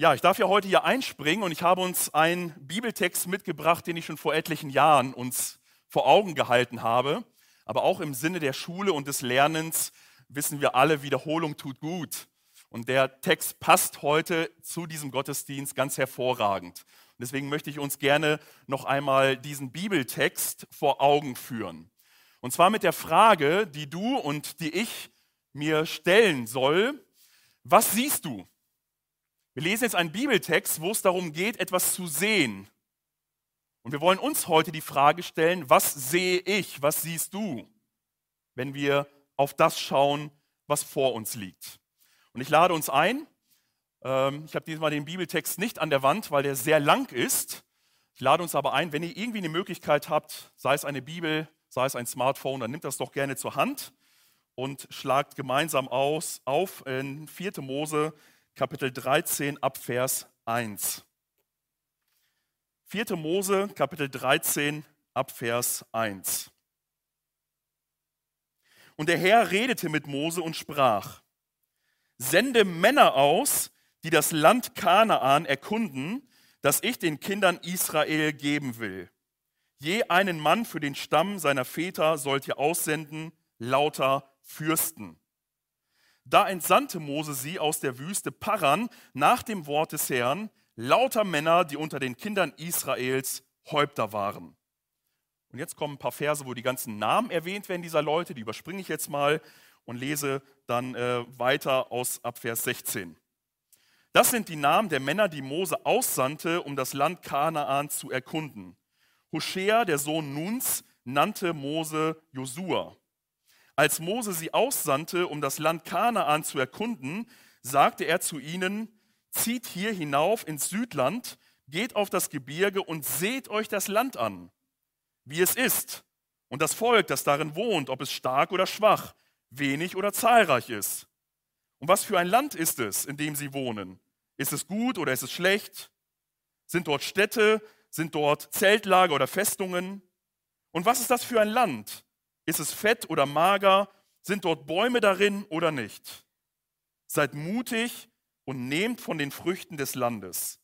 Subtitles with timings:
[0.00, 3.98] Ja, ich darf ja heute hier einspringen und ich habe uns einen Bibeltext mitgebracht, den
[3.98, 7.22] ich schon vor etlichen Jahren uns vor Augen gehalten habe.
[7.66, 9.92] Aber auch im Sinne der Schule und des Lernens
[10.30, 12.28] wissen wir alle, Wiederholung tut gut.
[12.70, 16.78] Und der Text passt heute zu diesem Gottesdienst ganz hervorragend.
[16.78, 21.90] Und deswegen möchte ich uns gerne noch einmal diesen Bibeltext vor Augen führen.
[22.40, 25.10] Und zwar mit der Frage, die du und die ich
[25.52, 27.04] mir stellen soll,
[27.64, 28.48] was siehst du?
[29.60, 32.66] Wir lesen jetzt einen Bibeltext, wo es darum geht, etwas zu sehen.
[33.82, 37.68] Und wir wollen uns heute die Frage stellen, was sehe ich, was siehst du,
[38.54, 40.30] wenn wir auf das schauen,
[40.66, 41.78] was vor uns liegt.
[42.32, 43.26] Und ich lade uns ein,
[44.02, 47.62] ähm, ich habe diesmal den Bibeltext nicht an der Wand, weil der sehr lang ist.
[48.14, 51.46] Ich lade uns aber ein, wenn ihr irgendwie eine Möglichkeit habt, sei es eine Bibel,
[51.68, 53.92] sei es ein Smartphone, dann nimmt das doch gerne zur Hand
[54.54, 57.60] und schlagt gemeinsam aus auf in 4.
[57.60, 58.14] Mose
[58.54, 61.04] Kapitel 13 ab Vers 1.
[62.86, 63.16] 4.
[63.16, 66.50] Mose, Kapitel 13 ab Vers 1.
[68.96, 71.22] Und der Herr redete mit Mose und sprach,
[72.18, 73.70] sende Männer aus,
[74.02, 76.28] die das Land Kanaan erkunden,
[76.62, 79.10] das ich den Kindern Israel geben will.
[79.78, 85.19] Je einen Mann für den Stamm seiner Väter sollt ihr aussenden, lauter Fürsten.
[86.30, 91.64] Da entsandte Mose sie aus der Wüste Paran nach dem Wort des Herrn, lauter Männer,
[91.64, 93.42] die unter den Kindern Israels
[93.72, 94.56] Häupter waren.
[95.52, 98.42] Und jetzt kommen ein paar Verse, wo die ganzen Namen erwähnt werden dieser Leute, die
[98.42, 99.42] überspringe ich jetzt mal
[99.84, 103.16] und lese dann äh, weiter aus ab Vers 16.
[104.12, 108.76] Das sind die Namen der Männer, die Mose aussandte, um das Land Kanaan zu erkunden.
[109.32, 112.96] Hoshea, der Sohn Nuns, nannte Mose Josua.
[113.76, 117.28] Als Mose sie aussandte, um das Land Kanaan zu erkunden,
[117.62, 118.88] sagte er zu ihnen,
[119.30, 124.50] zieht hier hinauf ins Südland, geht auf das Gebirge und seht euch das Land an,
[125.24, 126.04] wie es ist,
[126.48, 129.14] und das Volk, das darin wohnt, ob es stark oder schwach,
[129.50, 131.06] wenig oder zahlreich ist.
[131.78, 134.00] Und was für ein Land ist es, in dem sie wohnen?
[134.36, 135.90] Ist es gut oder ist es schlecht?
[136.66, 137.62] Sind dort Städte?
[137.88, 140.02] Sind dort Zeltlager oder Festungen?
[140.72, 142.04] Und was ist das für ein Land?
[142.50, 143.88] Ist es fett oder mager?
[144.22, 146.24] Sind dort Bäume darin oder nicht?
[147.06, 148.08] Seid mutig
[148.44, 150.58] und nehmt von den Früchten des Landes.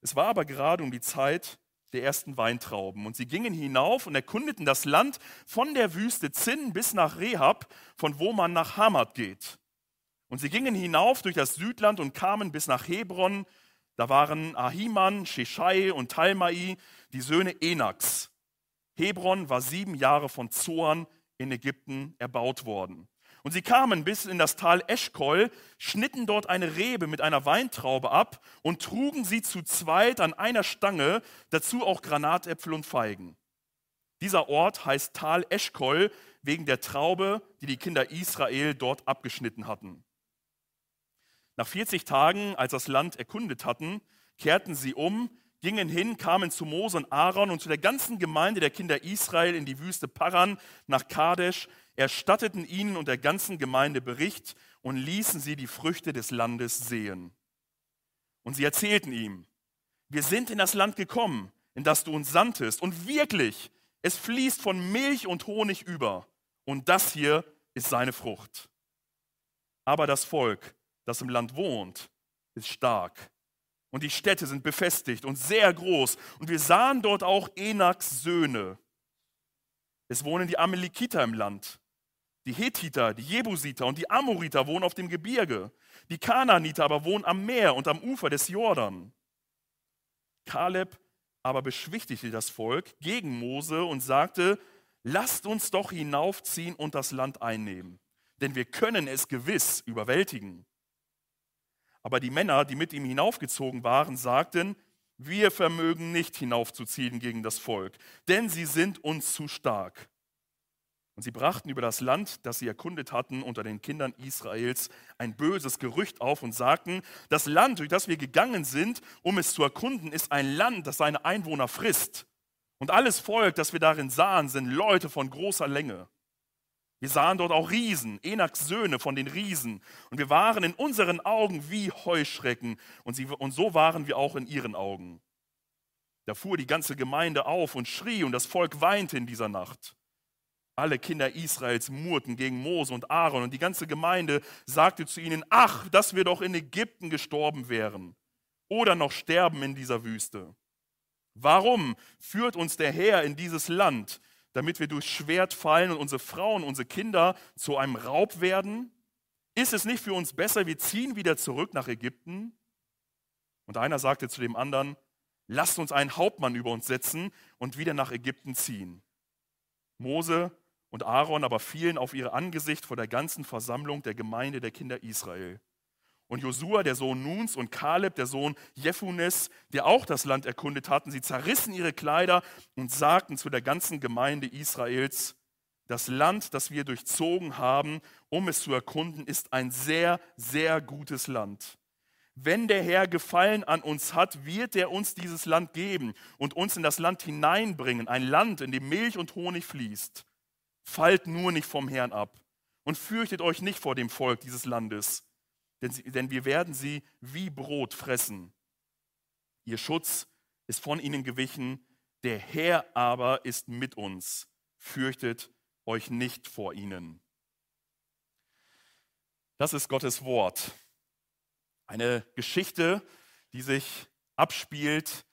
[0.00, 1.58] Es war aber gerade um die Zeit
[1.92, 6.72] der ersten Weintrauben und sie gingen hinauf und erkundeten das Land von der Wüste Zinn
[6.72, 9.58] bis nach Rehab, von wo man nach Hamad geht.
[10.28, 13.44] Und sie gingen hinauf durch das Südland und kamen bis nach Hebron.
[13.96, 16.78] Da waren Ahiman, Sheshai und Talmai,
[17.12, 18.30] die Söhne Enaks.
[18.98, 21.06] Hebron war sieben Jahre von Zoan
[21.38, 23.08] in Ägypten erbaut worden.
[23.44, 28.10] Und sie kamen bis in das Tal Eschkol, schnitten dort eine Rebe mit einer Weintraube
[28.10, 33.36] ab und trugen sie zu zweit an einer Stange, dazu auch Granatäpfel und Feigen.
[34.20, 36.10] Dieser Ort heißt Tal Eschkol
[36.42, 40.04] wegen der Traube, die die Kinder Israel dort abgeschnitten hatten.
[41.56, 44.00] Nach 40 Tagen, als das Land erkundet hatten,
[44.38, 45.30] kehrten sie um,
[45.60, 49.54] gingen hin, kamen zu Mose und Aaron und zu der ganzen Gemeinde der Kinder Israel
[49.54, 55.40] in die Wüste Paran nach Kadesh, erstatteten ihnen und der ganzen Gemeinde Bericht und ließen
[55.40, 57.32] sie die Früchte des Landes sehen.
[58.44, 59.46] Und sie erzählten ihm,
[60.08, 63.70] wir sind in das Land gekommen, in das du uns sandtest, und wirklich,
[64.02, 66.26] es fließt von Milch und Honig über,
[66.64, 67.44] und das hier
[67.74, 68.68] ist seine Frucht.
[69.84, 72.10] Aber das Volk, das im Land wohnt,
[72.54, 73.30] ist stark
[73.90, 76.16] und die Städte sind befestigt und sehr groß.
[76.38, 78.78] Und wir sahen dort auch Enaks Söhne.
[80.08, 81.80] Es wohnen die Amalekiter im Land.
[82.46, 85.70] Die Hethiter, die Jebusiter und die Amoriter wohnen auf dem Gebirge.
[86.08, 89.12] Die Kanaaniter aber wohnen am Meer und am Ufer des Jordan.
[90.46, 90.98] Kaleb
[91.42, 94.58] aber beschwichtigte das Volk gegen Mose und sagte,
[95.02, 98.00] lasst uns doch hinaufziehen und das Land einnehmen,
[98.40, 100.66] denn wir können es gewiss überwältigen.
[102.08, 104.76] Aber die Männer, die mit ihm hinaufgezogen waren, sagten,
[105.18, 110.08] wir vermögen nicht hinaufzuziehen gegen das Volk, denn sie sind uns zu stark.
[111.16, 114.88] Und sie brachten über das Land, das sie erkundet hatten, unter den Kindern Israels
[115.18, 119.52] ein böses Gerücht auf und sagten, das Land, durch das wir gegangen sind, um es
[119.52, 122.24] zu erkunden, ist ein Land, das seine Einwohner frisst.
[122.78, 126.08] Und alles Volk, das wir darin sahen, sind Leute von großer Länge.
[127.00, 129.82] Wir sahen dort auch Riesen, Enaks Söhne von den Riesen.
[130.10, 132.76] Und wir waren in unseren Augen wie Heuschrecken.
[133.04, 135.20] Und, sie, und so waren wir auch in ihren Augen.
[136.26, 139.96] Da fuhr die ganze Gemeinde auf und schrie, und das Volk weinte in dieser Nacht.
[140.76, 145.44] Alle Kinder Israels murrten gegen Mose und Aaron, und die ganze Gemeinde sagte zu ihnen:
[145.50, 148.14] Ach, dass wir doch in Ägypten gestorben wären.
[148.68, 150.54] oder noch sterben in dieser Wüste.
[151.34, 154.20] Warum führt uns der Herr in dieses Land,
[154.58, 158.90] damit wir durchs Schwert fallen und unsere Frauen, unsere Kinder zu einem Raub werden?
[159.54, 162.58] Ist es nicht für uns besser, wir ziehen wieder zurück nach Ägypten?
[163.66, 164.96] Und einer sagte zu dem anderen,
[165.46, 169.00] lasst uns einen Hauptmann über uns setzen und wieder nach Ägypten ziehen.
[169.96, 170.50] Mose
[170.90, 175.04] und Aaron aber fielen auf ihr Angesicht vor der ganzen Versammlung der Gemeinde der Kinder
[175.04, 175.60] Israel.
[176.28, 180.90] Und Josua, der Sohn Nuns, und Kaleb, der Sohn Jephunes, der auch das Land erkundet
[180.90, 182.42] hatten, sie zerrissen ihre Kleider
[182.76, 185.36] und sagten zu der ganzen Gemeinde Israels,
[185.86, 191.28] das Land, das wir durchzogen haben, um es zu erkunden, ist ein sehr, sehr gutes
[191.28, 191.78] Land.
[192.34, 196.76] Wenn der Herr Gefallen an uns hat, wird er uns dieses Land geben und uns
[196.76, 200.26] in das Land hineinbringen, ein Land, in dem Milch und Honig fließt.
[200.84, 202.38] Fallt nur nicht vom Herrn ab
[202.84, 205.27] und fürchtet euch nicht vor dem Volk dieses Landes
[205.80, 208.52] denn, sie, denn wir werden sie wie Brot fressen.
[209.64, 210.26] Ihr Schutz
[210.66, 211.84] ist von ihnen gewichen,
[212.24, 214.48] der Herr aber ist mit uns.
[214.76, 215.52] Fürchtet
[215.86, 217.20] euch nicht vor ihnen.
[219.56, 220.72] Das ist Gottes Wort.
[221.86, 223.02] Eine Geschichte,
[223.52, 225.26] die sich abspielt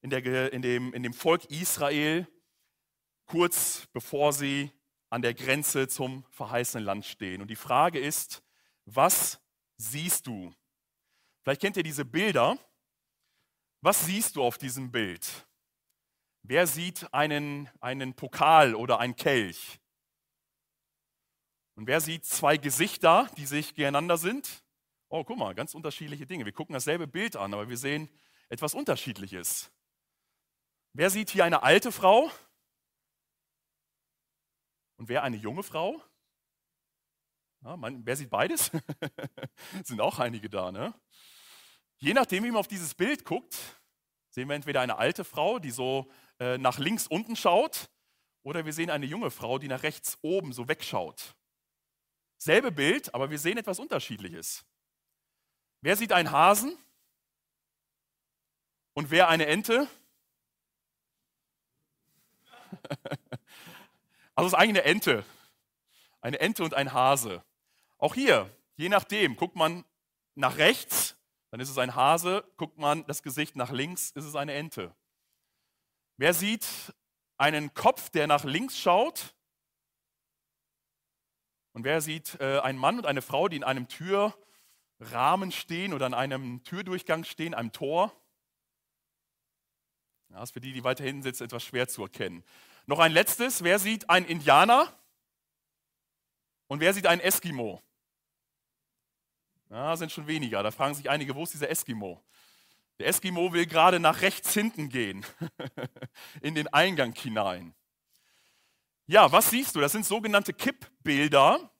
[0.00, 2.26] in, der, in, dem, in dem Volk Israel,
[3.26, 4.72] kurz bevor sie
[5.10, 7.42] an der Grenze zum verheißenen Land stehen.
[7.42, 8.42] Und die Frage ist,
[8.86, 9.41] was
[9.76, 10.54] siehst du?
[11.42, 12.58] Vielleicht kennt ihr diese Bilder.
[13.80, 15.46] Was siehst du auf diesem Bild?
[16.42, 19.80] Wer sieht einen, einen Pokal oder einen Kelch?
[21.74, 24.64] Und wer sieht zwei Gesichter, die sich gegeneinander sind?
[25.08, 26.44] Oh, guck mal, ganz unterschiedliche Dinge.
[26.44, 28.08] Wir gucken dasselbe Bild an, aber wir sehen
[28.48, 29.72] etwas Unterschiedliches.
[30.94, 32.30] Wer sieht hier eine alte Frau?
[34.98, 36.02] Und wer eine junge Frau?
[37.64, 38.72] Ja, man, wer sieht beides?
[39.84, 40.72] sind auch einige da.
[40.72, 40.92] Ne?
[41.98, 43.56] Je nachdem, wie man auf dieses Bild guckt,
[44.30, 46.10] sehen wir entweder eine alte Frau, die so
[46.40, 47.88] äh, nach links unten schaut,
[48.42, 51.36] oder wir sehen eine junge Frau, die nach rechts oben so wegschaut.
[52.36, 54.64] Selbe Bild, aber wir sehen etwas Unterschiedliches.
[55.80, 56.76] Wer sieht einen Hasen?
[58.94, 59.88] Und wer eine Ente?
[64.34, 65.24] also es ist eigentlich eine Ente.
[66.20, 67.44] Eine Ente und ein Hase.
[68.02, 69.84] Auch hier, je nachdem, guckt man
[70.34, 71.16] nach rechts,
[71.52, 74.92] dann ist es ein Hase, guckt man das Gesicht nach links, ist es eine Ente.
[76.16, 76.66] Wer sieht
[77.36, 79.36] einen Kopf, der nach links schaut?
[81.74, 86.06] Und wer sieht äh, einen Mann und eine Frau, die in einem Türrahmen stehen oder
[86.06, 88.12] an einem Türdurchgang stehen, einem Tor?
[90.30, 92.42] Ja, das ist für die, die weiter hinten sitzen, etwas schwer zu erkennen.
[92.86, 93.62] Noch ein letztes.
[93.62, 94.92] Wer sieht einen Indianer?
[96.66, 97.80] Und wer sieht einen Eskimo?
[99.72, 100.62] Ja, sind schon weniger.
[100.62, 102.22] Da fragen sich einige, wo ist dieser Eskimo?
[102.98, 105.24] Der Eskimo will gerade nach rechts hinten gehen,
[106.42, 107.74] in den Eingang hinein.
[109.06, 109.80] Ja, was siehst du?
[109.80, 111.70] Das sind sogenannte Kippbilder.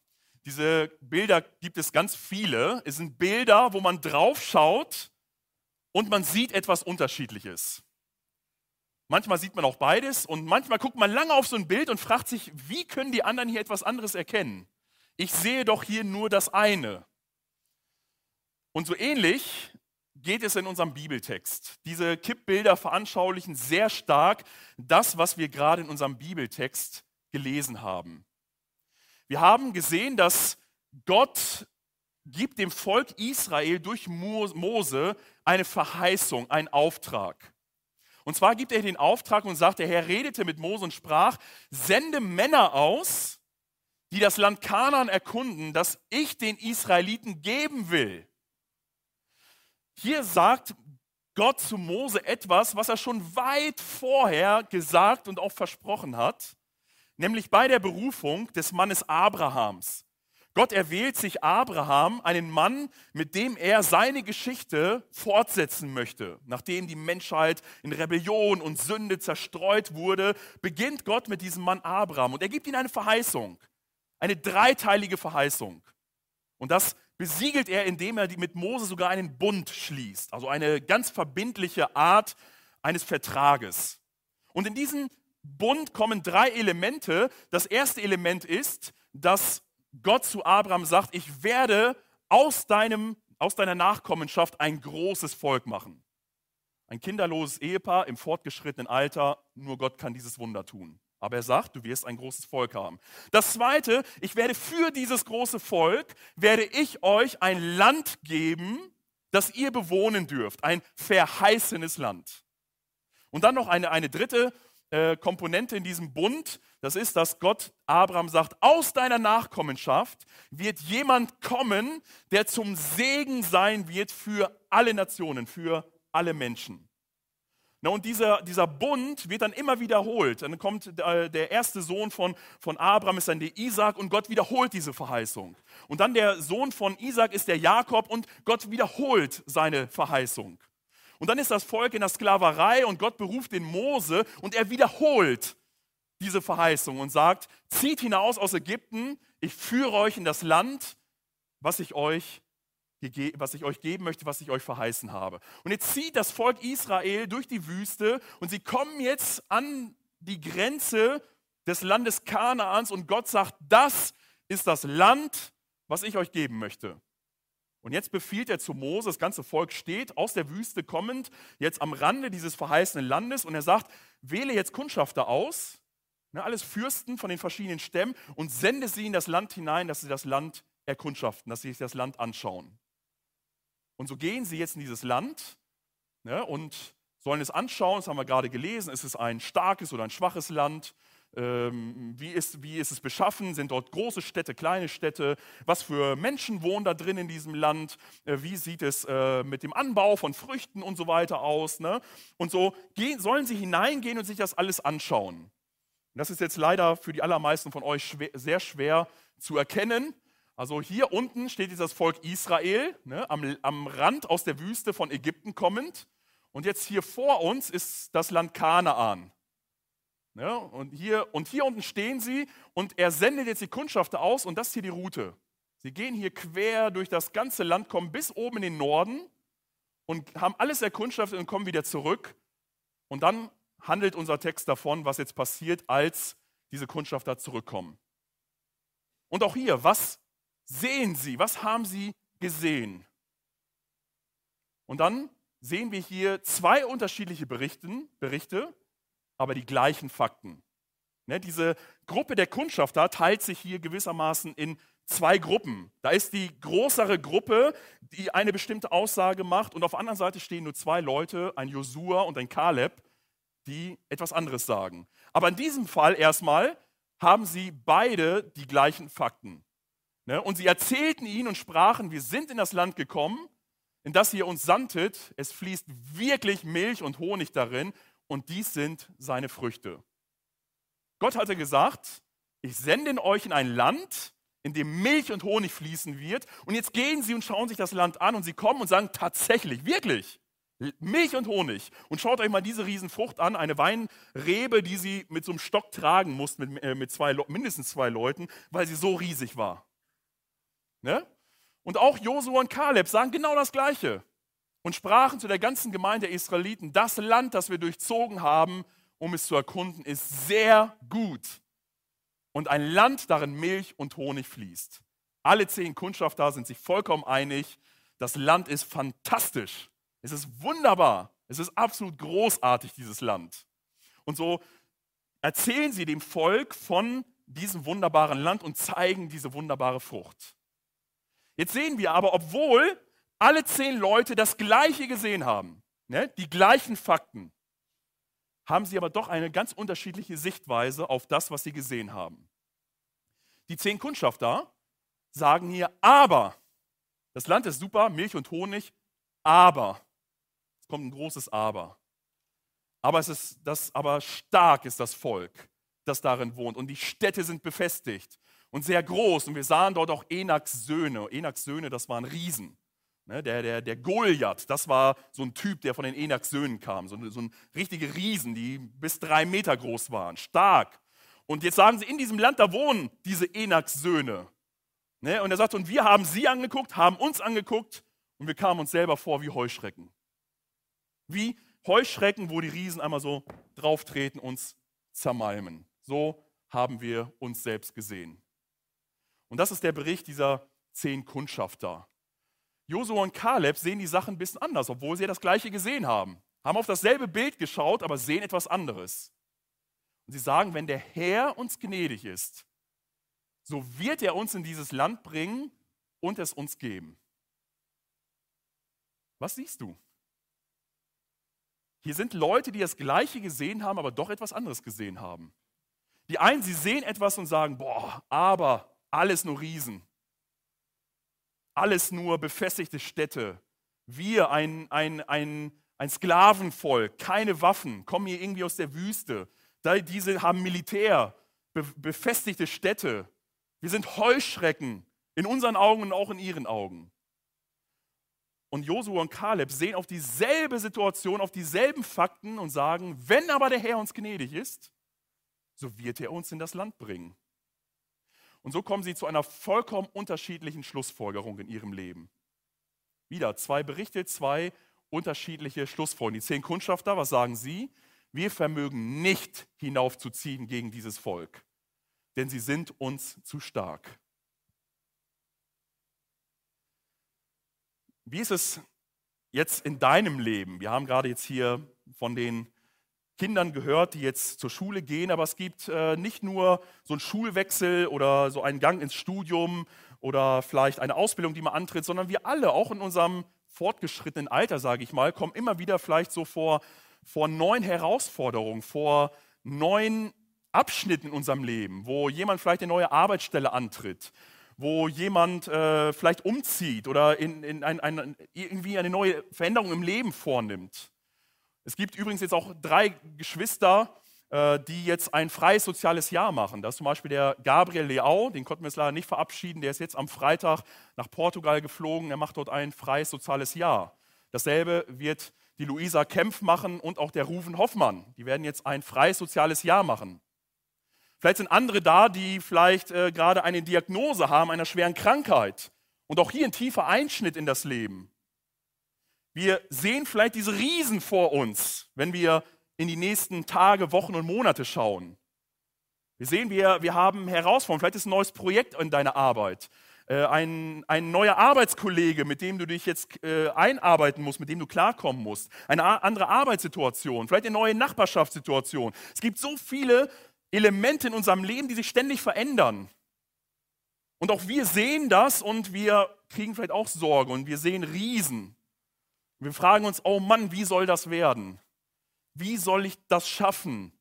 [0.46, 2.80] Diese Bilder gibt es ganz viele.
[2.86, 5.10] Es sind Bilder, wo man drauf schaut
[5.92, 7.82] und man sieht etwas Unterschiedliches.
[9.08, 12.00] Manchmal sieht man auch beides und manchmal guckt man lange auf so ein Bild und
[12.00, 14.66] fragt sich, wie können die anderen hier etwas anderes erkennen?
[15.18, 17.04] Ich sehe doch hier nur das eine.
[18.72, 19.70] Und so ähnlich
[20.16, 21.80] geht es in unserem Bibeltext.
[21.84, 24.44] Diese Kippbilder veranschaulichen sehr stark
[24.76, 28.24] das, was wir gerade in unserem Bibeltext gelesen haben.
[29.28, 30.58] Wir haben gesehen, dass
[31.06, 31.66] Gott
[32.26, 37.52] gibt dem Volk Israel durch Mose eine Verheißung, einen Auftrag.
[38.24, 41.38] Und zwar gibt er den Auftrag und sagt, der Herr redete mit Mose und sprach,
[41.70, 43.40] sende Männer aus,
[44.12, 48.28] die das Land Kanaan erkunden, das ich den Israeliten geben will.
[50.02, 50.74] Hier sagt
[51.36, 56.56] Gott zu Mose etwas, was er schon weit vorher gesagt und auch versprochen hat,
[57.16, 60.04] nämlich bei der Berufung des Mannes Abrahams.
[60.54, 66.40] Gott erwählt sich Abraham, einen Mann, mit dem er seine Geschichte fortsetzen möchte.
[66.46, 72.34] Nachdem die Menschheit in Rebellion und Sünde zerstreut wurde, beginnt Gott mit diesem Mann Abraham
[72.34, 73.56] und er gibt ihm eine Verheißung,
[74.18, 75.80] eine dreiteilige Verheißung.
[76.58, 81.10] Und das besiegelt er, indem er mit Mose sogar einen Bund schließt, also eine ganz
[81.10, 82.36] verbindliche Art
[82.82, 84.00] eines Vertrages.
[84.52, 85.08] Und in diesen
[85.42, 87.30] Bund kommen drei Elemente.
[87.50, 89.62] Das erste Element ist, dass
[90.02, 91.96] Gott zu Abraham sagt, ich werde
[92.28, 96.02] aus, deinem, aus deiner Nachkommenschaft ein großes Volk machen.
[96.86, 100.98] Ein kinderloses Ehepaar im fortgeschrittenen Alter, nur Gott kann dieses Wunder tun.
[101.22, 102.98] Aber er sagt, du wirst ein großes Volk haben.
[103.30, 108.76] Das zweite, ich werde für dieses große Volk, werde ich euch ein Land geben,
[109.30, 112.44] das ihr bewohnen dürft, ein verheißenes Land.
[113.30, 114.52] Und dann noch eine, eine dritte
[114.90, 120.80] äh, Komponente in diesem Bund, das ist, dass Gott Abraham sagt, aus deiner Nachkommenschaft wird
[120.80, 122.02] jemand kommen,
[122.32, 126.88] der zum Segen sein wird für alle Nationen, für alle Menschen.
[127.84, 130.42] Na, und dieser, dieser Bund wird dann immer wiederholt.
[130.42, 134.30] Dann kommt äh, der erste Sohn von, von Abraham, ist dann der Isaac und Gott
[134.30, 135.56] wiederholt diese Verheißung.
[135.88, 140.58] Und dann der Sohn von Isaac ist der Jakob und Gott wiederholt seine Verheißung.
[141.18, 144.70] Und dann ist das Volk in der Sklaverei und Gott beruft den Mose und er
[144.70, 145.56] wiederholt
[146.20, 150.96] diese Verheißung und sagt, zieht hinaus aus Ägypten, ich führe euch in das Land,
[151.58, 152.41] was ich euch
[153.36, 155.40] was ich euch geben möchte, was ich euch verheißen habe.
[155.64, 160.40] Und jetzt zieht das Volk Israel durch die Wüste und sie kommen jetzt an die
[160.40, 161.22] Grenze
[161.66, 164.14] des Landes Kanaans und Gott sagt, das
[164.48, 165.52] ist das Land,
[165.88, 167.00] was ich euch geben möchte.
[167.82, 171.82] Und jetzt befiehlt er zu Mose, das ganze Volk steht aus der Wüste kommend, jetzt
[171.82, 173.90] am Rande dieses verheißenen Landes und er sagt,
[174.20, 175.80] wähle jetzt Kundschafter aus,
[176.30, 180.00] ne, alles Fürsten von den verschiedenen Stämmen und sende sie in das Land hinein, dass
[180.00, 182.78] sie das Land erkundschaften, dass sie sich das Land anschauen.
[184.02, 185.56] Und so gehen sie jetzt in dieses Land
[186.24, 187.98] ne, und sollen es anschauen.
[187.98, 188.92] Das haben wir gerade gelesen.
[188.92, 190.92] Ist es ein starkes oder ein schwaches Land?
[191.36, 193.54] Ähm, wie, ist, wie ist es beschaffen?
[193.54, 195.36] Sind dort große Städte, kleine Städte?
[195.66, 197.96] Was für Menschen wohnen da drin in diesem Land?
[198.24, 201.78] Äh, wie sieht es äh, mit dem Anbau von Früchten und so weiter aus?
[201.78, 202.00] Ne?
[202.38, 205.48] Und so gehen, sollen sie hineingehen und sich das alles anschauen.
[206.14, 209.06] das ist jetzt leider für die allermeisten von euch schwer, sehr schwer
[209.38, 210.12] zu erkennen.
[210.62, 214.92] Also hier unten steht jetzt das Volk Israel, ne, am, am Rand aus der Wüste
[214.92, 216.06] von Ägypten kommend.
[216.52, 219.32] Und jetzt hier vor uns ist das Land Kanaan.
[220.34, 224.46] Ne, und, hier, und hier unten stehen sie und er sendet jetzt die Kundschafter aus
[224.46, 225.34] und das ist hier die Route.
[225.78, 229.28] Sie gehen hier quer durch das ganze Land, kommen bis oben in den Norden
[230.06, 232.36] und haben alles erkundschaftet und kommen wieder zurück.
[233.08, 233.50] Und dann
[233.80, 236.36] handelt unser Text davon, was jetzt passiert, als
[236.70, 237.98] diese Kundschafter zurückkommen.
[239.28, 240.20] Und auch hier, was
[240.64, 241.38] sehen sie?
[241.38, 243.04] Was haben sie gesehen?
[244.86, 248.74] Und dann sehen wir hier zwei unterschiedliche Berichten, Berichte,
[249.38, 250.62] aber die gleichen Fakten.
[251.26, 251.76] Ne, diese
[252.06, 254.76] Gruppe der Kundschafter teilt sich hier gewissermaßen in
[255.06, 255.92] zwei Gruppen.
[256.02, 260.40] Da ist die größere Gruppe, die eine bestimmte Aussage macht, und auf der anderen Seite
[260.40, 263.02] stehen nur zwei Leute, ein Josua und ein Kaleb,
[263.66, 265.06] die etwas anderes sagen.
[265.32, 266.76] Aber in diesem Fall erstmal
[267.20, 269.64] haben sie beide die gleichen Fakten.
[270.26, 270.40] Ne?
[270.40, 273.38] Und sie erzählten ihnen und sprachen, wir sind in das Land gekommen,
[274.04, 275.32] in das ihr uns sandtet.
[275.36, 275.86] Es fließt
[276.16, 277.92] wirklich Milch und Honig darin
[278.26, 280.02] und dies sind seine Früchte.
[281.18, 282.22] Gott hatte gesagt,
[282.62, 286.46] ich sende euch in ein Land, in dem Milch und Honig fließen wird.
[286.66, 289.10] Und jetzt gehen sie und schauen sich das Land an und sie kommen und sagen
[289.12, 290.40] tatsächlich, wirklich,
[290.98, 291.90] Milch und Honig.
[292.08, 295.90] Und schaut euch mal diese Riesenfrucht an, eine Weinrebe, die sie mit so einem Stock
[295.92, 299.86] tragen mussten, mit, äh, mit zwei, mindestens zwei Leuten, weil sie so riesig war.
[301.02, 301.26] Ne?
[301.82, 304.22] Und auch Josua und Kaleb sagen genau das Gleiche
[304.82, 308.84] und sprachen zu der ganzen Gemeinde der Israeliten, das Land, das wir durchzogen haben,
[309.18, 311.60] um es zu erkunden, ist sehr gut.
[312.52, 315.00] Und ein Land, darin Milch und Honig fließt.
[315.42, 317.78] Alle zehn Kundschafter sind sich vollkommen einig,
[318.18, 319.90] das Land ist fantastisch.
[320.22, 321.34] Es ist wunderbar.
[321.48, 323.66] Es ist absolut großartig, dieses Land.
[324.24, 324.60] Und so
[325.40, 330.56] erzählen sie dem Volk von diesem wunderbaren Land und zeigen diese wunderbare Frucht.
[331.56, 333.00] Jetzt sehen wir aber, obwohl
[333.38, 337.52] alle zehn Leute das Gleiche gesehen haben, ne, die gleichen Fakten,
[338.68, 342.48] haben sie aber doch eine ganz unterschiedliche Sichtweise auf das, was sie gesehen haben.
[343.68, 344.72] Die zehn Kundschafter
[345.32, 346.54] sagen hier, aber,
[347.34, 348.92] das Land ist super, Milch und Honig,
[349.42, 350.00] aber,
[350.80, 351.98] es kommt ein großes Aber.
[353.04, 355.68] Aber es ist das, aber stark ist das Volk,
[356.04, 358.38] das darin wohnt und die Städte sind befestigt
[358.72, 359.46] und sehr groß.
[359.46, 361.28] Und wir sahen dort auch Enaks Söhne.
[361.30, 362.76] Enaks Söhne, das waren Riesen.
[363.26, 366.80] Ne, der, der, der Goliath, das war so ein Typ, der von den Enaks Söhnen
[366.80, 367.06] kam.
[367.06, 370.36] So, so ein richtige Riesen, die bis drei Meter groß waren.
[370.36, 371.00] Stark.
[371.46, 374.48] Und jetzt sagen sie, in diesem Land, da wohnen diese Enaks Söhne.
[375.20, 378.02] Ne, und er sagt, und wir haben sie angeguckt, haben uns angeguckt
[378.38, 380.10] und wir kamen uns selber vor wie Heuschrecken.
[381.28, 383.44] Wie Heuschrecken, wo die Riesen einmal so
[383.76, 384.74] drauftreten, uns
[385.12, 385.86] zermalmen.
[386.00, 388.41] So haben wir uns selbst gesehen.
[389.52, 392.08] Und das ist der Bericht dieser zehn Kundschafter.
[392.86, 396.06] Josua und Kaleb sehen die Sachen ein bisschen anders, obwohl sie ja das Gleiche gesehen
[396.06, 396.42] haben.
[396.64, 399.30] Haben auf dasselbe Bild geschaut, aber sehen etwas anderes.
[400.26, 402.64] Und sie sagen, wenn der Herr uns gnädig ist,
[403.62, 405.70] so wird er uns in dieses Land bringen
[406.20, 407.18] und es uns geben.
[409.38, 409.94] Was siehst du?
[412.04, 415.52] Hier sind Leute, die das Gleiche gesehen haben, aber doch etwas anderes gesehen haben.
[416.30, 420.02] Die einen, sie sehen etwas und sagen, boah, aber alles nur Riesen.
[421.74, 423.62] Alles nur befestigte Städte.
[424.06, 429.48] Wir, ein, ein, ein, ein Sklavenvolk, keine Waffen, kommen hier irgendwie aus der Wüste.
[429.84, 431.34] Diese haben Militär,
[431.72, 433.28] befestigte Städte.
[433.80, 437.10] Wir sind Heuschrecken in unseren Augen und auch in ihren Augen.
[438.70, 443.68] Und Josua und Kaleb sehen auf dieselbe Situation, auf dieselben Fakten und sagen, wenn aber
[443.68, 444.90] der Herr uns gnädig ist,
[445.74, 447.36] so wird er uns in das Land bringen.
[448.62, 452.30] Und so kommen sie zu einer vollkommen unterschiedlichen Schlussfolgerung in ihrem Leben.
[453.28, 454.72] Wieder zwei Berichte, zwei
[455.10, 456.40] unterschiedliche Schlussfolgerungen.
[456.40, 457.90] Die zehn Kundschafter, was sagen sie?
[458.32, 461.64] Wir vermögen nicht hinaufzuziehen gegen dieses Volk,
[462.36, 464.18] denn sie sind uns zu stark.
[468.24, 468.80] Wie ist es
[469.50, 470.80] jetzt in deinem Leben?
[470.80, 472.72] Wir haben gerade jetzt hier von den
[473.38, 477.20] Kindern gehört, die jetzt zur Schule gehen, aber es gibt äh, nicht nur so einen
[477.20, 479.86] Schulwechsel oder so einen Gang ins Studium
[480.20, 484.78] oder vielleicht eine Ausbildung, die man antritt, sondern wir alle, auch in unserem fortgeschrittenen Alter,
[484.78, 486.80] sage ich mal, kommen immer wieder vielleicht so vor,
[487.24, 489.32] vor neuen Herausforderungen, vor
[489.64, 490.32] neuen
[490.72, 494.32] Abschnitten in unserem Leben, wo jemand vielleicht eine neue Arbeitsstelle antritt,
[494.76, 500.02] wo jemand äh, vielleicht umzieht oder in, in ein, ein, irgendwie eine neue Veränderung im
[500.02, 501.11] Leben vornimmt.
[501.84, 504.14] Es gibt übrigens jetzt auch drei Geschwister,
[504.50, 506.82] äh, die jetzt ein freies soziales Jahr machen.
[506.82, 509.90] Das ist zum Beispiel der Gabriel Leao, den konnten wir jetzt leider nicht verabschieden, der
[509.90, 510.82] ist jetzt am Freitag
[511.16, 514.16] nach Portugal geflogen, er macht dort ein freies soziales Jahr.
[514.50, 518.26] Dasselbe wird die Luisa Kempf machen und auch der Ruven Hoffmann.
[518.36, 520.40] Die werden jetzt ein freies soziales Jahr machen.
[521.38, 525.90] Vielleicht sind andere da, die vielleicht äh, gerade eine Diagnose haben einer schweren Krankheit
[526.28, 528.31] und auch hier ein tiefer Einschnitt in das Leben.
[529.54, 532.62] Wir sehen vielleicht diese Riesen vor uns, wenn wir
[532.96, 535.36] in die nächsten Tage, Wochen und Monate schauen.
[536.38, 538.00] Wir sehen, wir, wir haben Herausforderungen.
[538.00, 539.90] Vielleicht ist ein neues Projekt in deiner Arbeit.
[540.26, 544.78] Äh, ein, ein neuer Arbeitskollege, mit dem du dich jetzt äh, einarbeiten musst, mit dem
[544.78, 545.70] du klarkommen musst.
[545.88, 549.12] Eine andere Arbeitssituation, vielleicht eine neue Nachbarschaftssituation.
[549.34, 550.30] Es gibt so viele
[550.70, 553.08] Elemente in unserem Leben, die sich ständig verändern.
[554.38, 558.74] Und auch wir sehen das und wir kriegen vielleicht auch Sorge und wir sehen Riesen.
[559.64, 561.78] Wir fragen uns, oh Mann, wie soll das werden?
[562.54, 564.12] Wie soll ich das schaffen?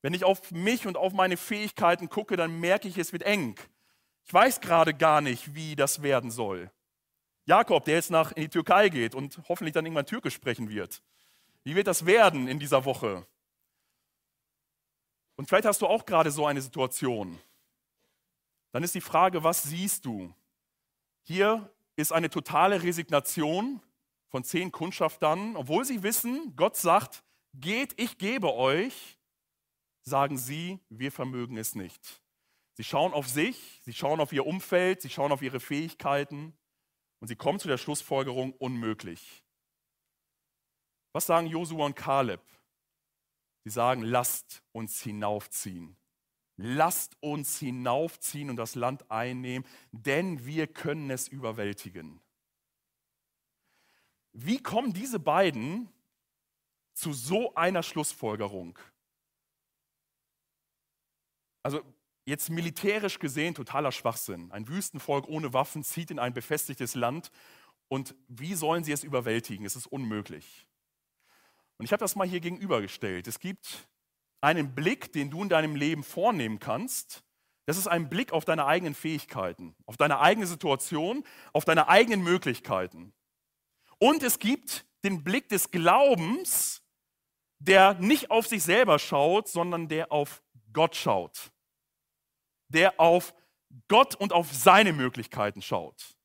[0.00, 3.54] Wenn ich auf mich und auf meine Fähigkeiten gucke, dann merke ich, es wird eng.
[4.24, 6.70] Ich weiß gerade gar nicht, wie das werden soll.
[7.44, 11.00] Jakob, der jetzt nach in die Türkei geht und hoffentlich dann irgendwann Türkisch sprechen wird.
[11.62, 13.24] Wie wird das werden in dieser Woche?
[15.36, 17.38] Und vielleicht hast du auch gerade so eine Situation.
[18.72, 20.34] Dann ist die Frage, was siehst du?
[21.22, 23.80] Hier ist eine totale Resignation
[24.32, 29.18] von zehn Kundschaftern, obwohl sie wissen, Gott sagt, geht, ich gebe euch,
[30.00, 32.22] sagen sie, wir vermögen es nicht.
[32.74, 36.56] Sie schauen auf sich, sie schauen auf ihr Umfeld, sie schauen auf ihre Fähigkeiten
[37.20, 39.44] und sie kommen zu der Schlussfolgerung unmöglich.
[41.12, 42.40] Was sagen Josua und Kaleb?
[43.64, 45.98] Sie sagen, lasst uns hinaufziehen.
[46.56, 52.21] Lasst uns hinaufziehen und das Land einnehmen, denn wir können es überwältigen.
[54.32, 55.88] Wie kommen diese beiden
[56.94, 58.78] zu so einer Schlussfolgerung?
[61.62, 61.80] Also
[62.24, 64.50] jetzt militärisch gesehen totaler Schwachsinn.
[64.52, 67.30] Ein Wüstenvolk ohne Waffen zieht in ein befestigtes Land
[67.88, 69.66] und wie sollen sie es überwältigen?
[69.66, 70.66] Es ist unmöglich.
[71.78, 73.26] Und ich habe das mal hier gegenübergestellt.
[73.26, 73.88] Es gibt
[74.40, 77.22] einen Blick, den du in deinem Leben vornehmen kannst.
[77.66, 82.22] Das ist ein Blick auf deine eigenen Fähigkeiten, auf deine eigene Situation, auf deine eigenen
[82.22, 83.12] Möglichkeiten.
[84.02, 86.82] Und es gibt den Blick des Glaubens,
[87.60, 91.52] der nicht auf sich selber schaut, sondern der auf Gott schaut.
[92.66, 93.32] Der auf
[93.86, 96.16] Gott und auf seine Möglichkeiten schaut.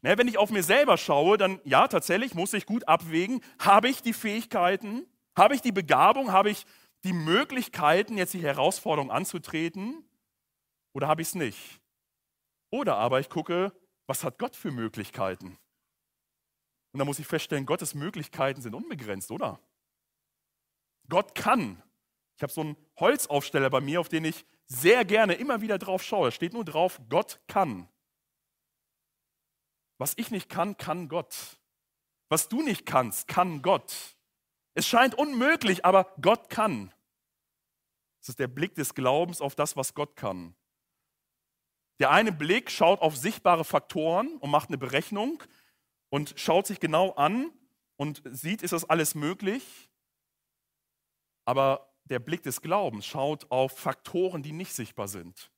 [0.00, 3.90] Ne, wenn ich auf mir selber schaue, dann ja, tatsächlich muss ich gut abwägen, habe
[3.90, 6.64] ich die Fähigkeiten, habe ich die Begabung, habe ich
[7.04, 10.08] die Möglichkeiten, jetzt die Herausforderung anzutreten
[10.94, 11.82] oder habe ich es nicht?
[12.70, 15.58] Oder aber ich gucke, was hat Gott für Möglichkeiten?
[16.94, 19.58] Und da muss ich feststellen, Gottes Möglichkeiten sind unbegrenzt, oder?
[21.08, 21.82] Gott kann.
[22.36, 26.04] Ich habe so einen Holzaufsteller bei mir, auf den ich sehr gerne immer wieder drauf
[26.04, 26.28] schaue.
[26.28, 27.88] Da steht nur drauf, Gott kann.
[29.98, 31.58] Was ich nicht kann, kann Gott.
[32.28, 34.16] Was du nicht kannst, kann Gott.
[34.74, 36.94] Es scheint unmöglich, aber Gott kann.
[38.20, 40.54] Es ist der Blick des Glaubens auf das, was Gott kann.
[41.98, 45.42] Der eine Blick schaut auf sichtbare Faktoren und macht eine Berechnung
[46.14, 47.50] und schaut sich genau an
[47.96, 49.90] und sieht, ist das alles möglich.
[51.44, 55.50] Aber der Blick des Glaubens schaut auf Faktoren, die nicht sichtbar sind.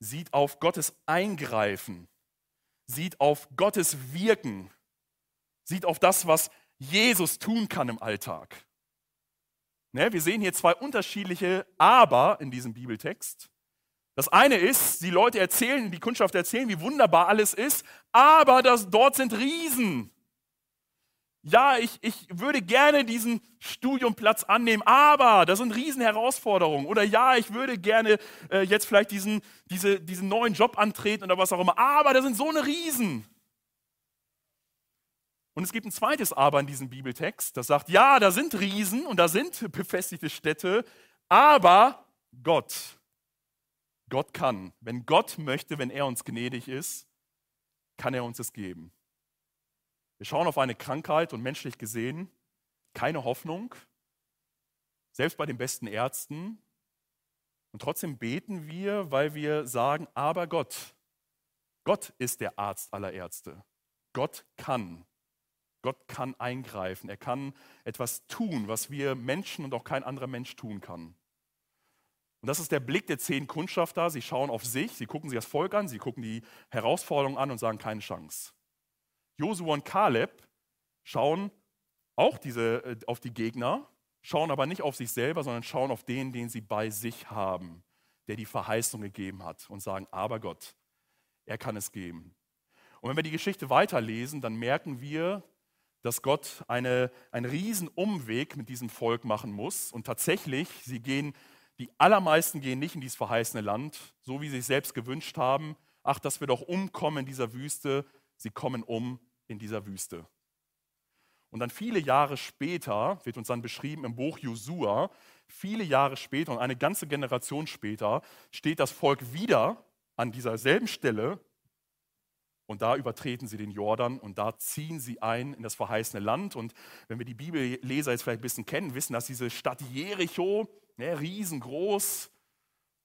[0.00, 2.08] Sieht auf Gottes Eingreifen,
[2.88, 4.68] sieht auf Gottes Wirken,
[5.62, 8.66] sieht auf das, was Jesus tun kann im Alltag.
[9.92, 13.48] Ne, wir sehen hier zwei unterschiedliche Aber in diesem Bibeltext.
[14.18, 18.90] Das eine ist, die Leute erzählen, die Kundschaft erzählen, wie wunderbar alles ist, aber das,
[18.90, 20.10] dort sind Riesen.
[21.42, 26.86] Ja, ich, ich würde gerne diesen Studiumplatz annehmen, aber das sind Riesenherausforderungen.
[26.86, 28.18] Oder ja, ich würde gerne
[28.50, 32.24] äh, jetzt vielleicht diesen, diese, diesen neuen Job antreten oder was auch immer, aber das
[32.24, 33.24] sind so eine Riesen.
[35.54, 39.06] Und es gibt ein zweites Aber in diesem Bibeltext, das sagt, ja, da sind Riesen
[39.06, 40.84] und da sind befestigte Städte,
[41.28, 42.04] aber
[42.42, 42.97] Gott,
[44.08, 44.72] Gott kann.
[44.80, 47.06] Wenn Gott möchte, wenn er uns gnädig ist,
[47.96, 48.92] kann er uns es geben.
[50.18, 52.30] Wir schauen auf eine Krankheit und menschlich gesehen
[52.94, 53.74] keine Hoffnung,
[55.12, 56.60] selbst bei den besten Ärzten.
[57.72, 60.96] Und trotzdem beten wir, weil wir sagen, aber Gott,
[61.84, 63.62] Gott ist der Arzt aller Ärzte.
[64.12, 65.04] Gott kann.
[65.82, 67.08] Gott kann eingreifen.
[67.08, 71.14] Er kann etwas tun, was wir Menschen und auch kein anderer Mensch tun kann.
[72.40, 74.10] Und das ist der Blick der zehn Kundschafter.
[74.10, 77.50] Sie schauen auf sich, sie gucken sich das Volk an, sie gucken die Herausforderungen an
[77.50, 78.52] und sagen keine Chance.
[79.38, 80.46] Josua und Kaleb
[81.04, 81.50] schauen
[82.16, 83.88] auch diese, äh, auf die Gegner,
[84.22, 87.82] schauen aber nicht auf sich selber, sondern schauen auf den, den sie bei sich haben,
[88.26, 90.74] der die Verheißung gegeben hat und sagen, aber Gott,
[91.46, 92.34] er kann es geben.
[93.00, 95.44] Und wenn wir die Geschichte weiterlesen, dann merken wir,
[96.02, 99.92] dass Gott eine, einen riesen Umweg mit diesem Volk machen muss.
[99.92, 101.34] Und tatsächlich, sie gehen,
[101.78, 105.76] die allermeisten gehen nicht in dieses verheißene Land, so wie sie es selbst gewünscht haben.
[106.02, 108.04] Ach, dass wir doch umkommen in dieser Wüste.
[108.36, 110.26] Sie kommen um in dieser Wüste.
[111.50, 115.10] Und dann viele Jahre später, wird uns dann beschrieben im Buch Josua,
[115.46, 119.82] viele Jahre später und eine ganze Generation später steht das Volk wieder
[120.16, 121.40] an dieser selben Stelle
[122.66, 126.54] und da übertreten sie den Jordan und da ziehen sie ein in das verheißene Land.
[126.54, 126.74] Und
[127.08, 131.18] wenn wir die Bibelleser jetzt vielleicht ein bisschen kennen, wissen, dass diese Stadt Jericho, ne,
[131.18, 132.30] riesengroß,